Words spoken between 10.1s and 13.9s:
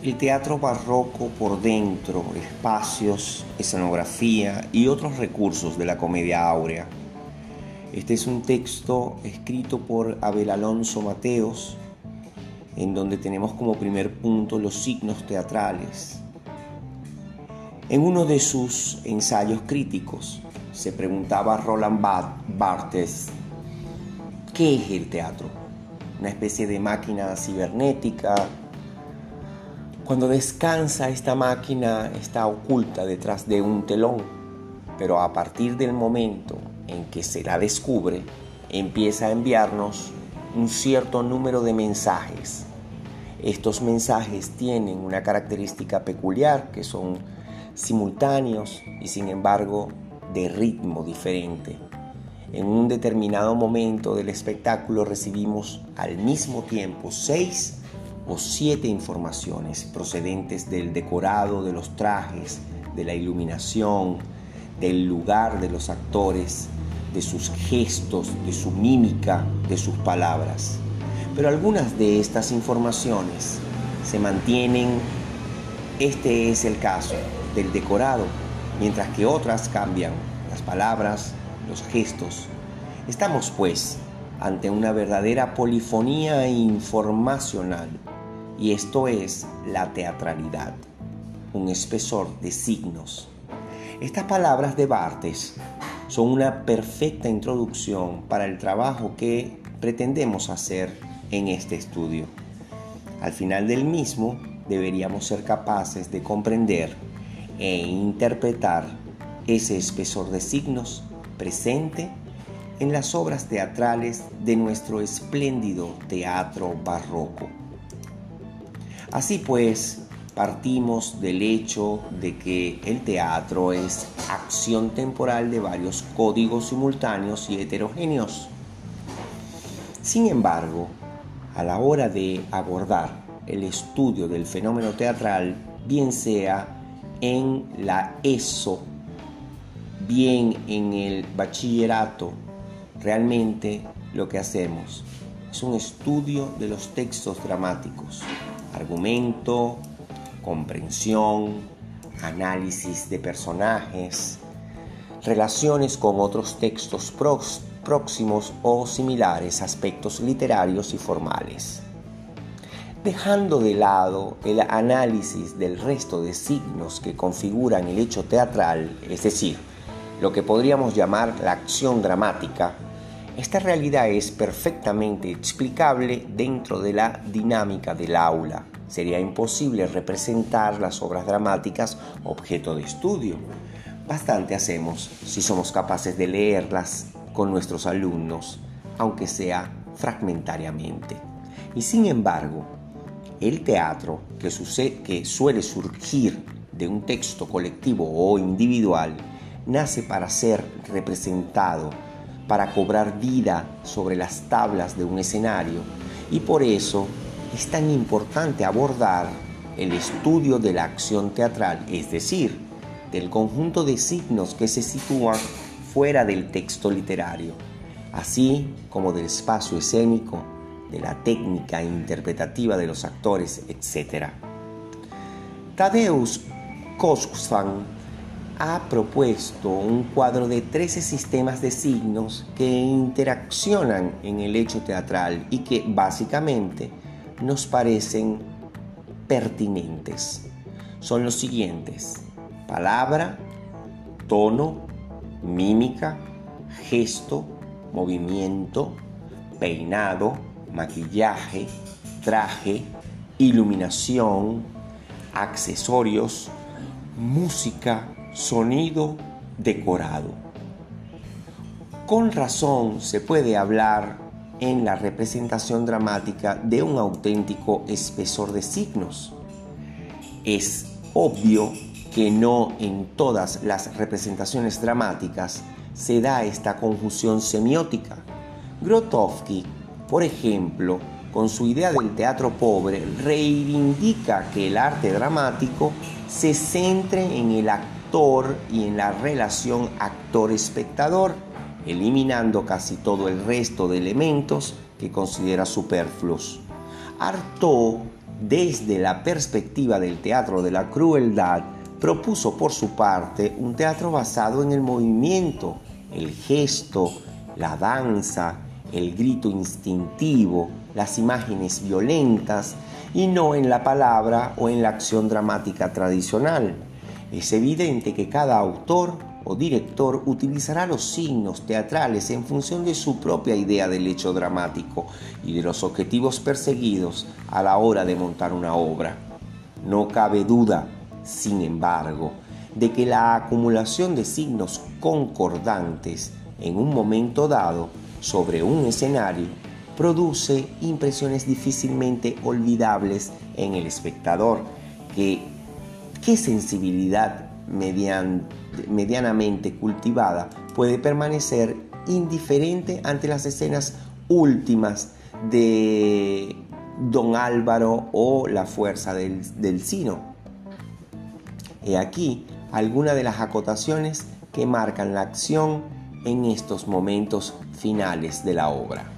Abel Alonso Mateos, en donde tenemos como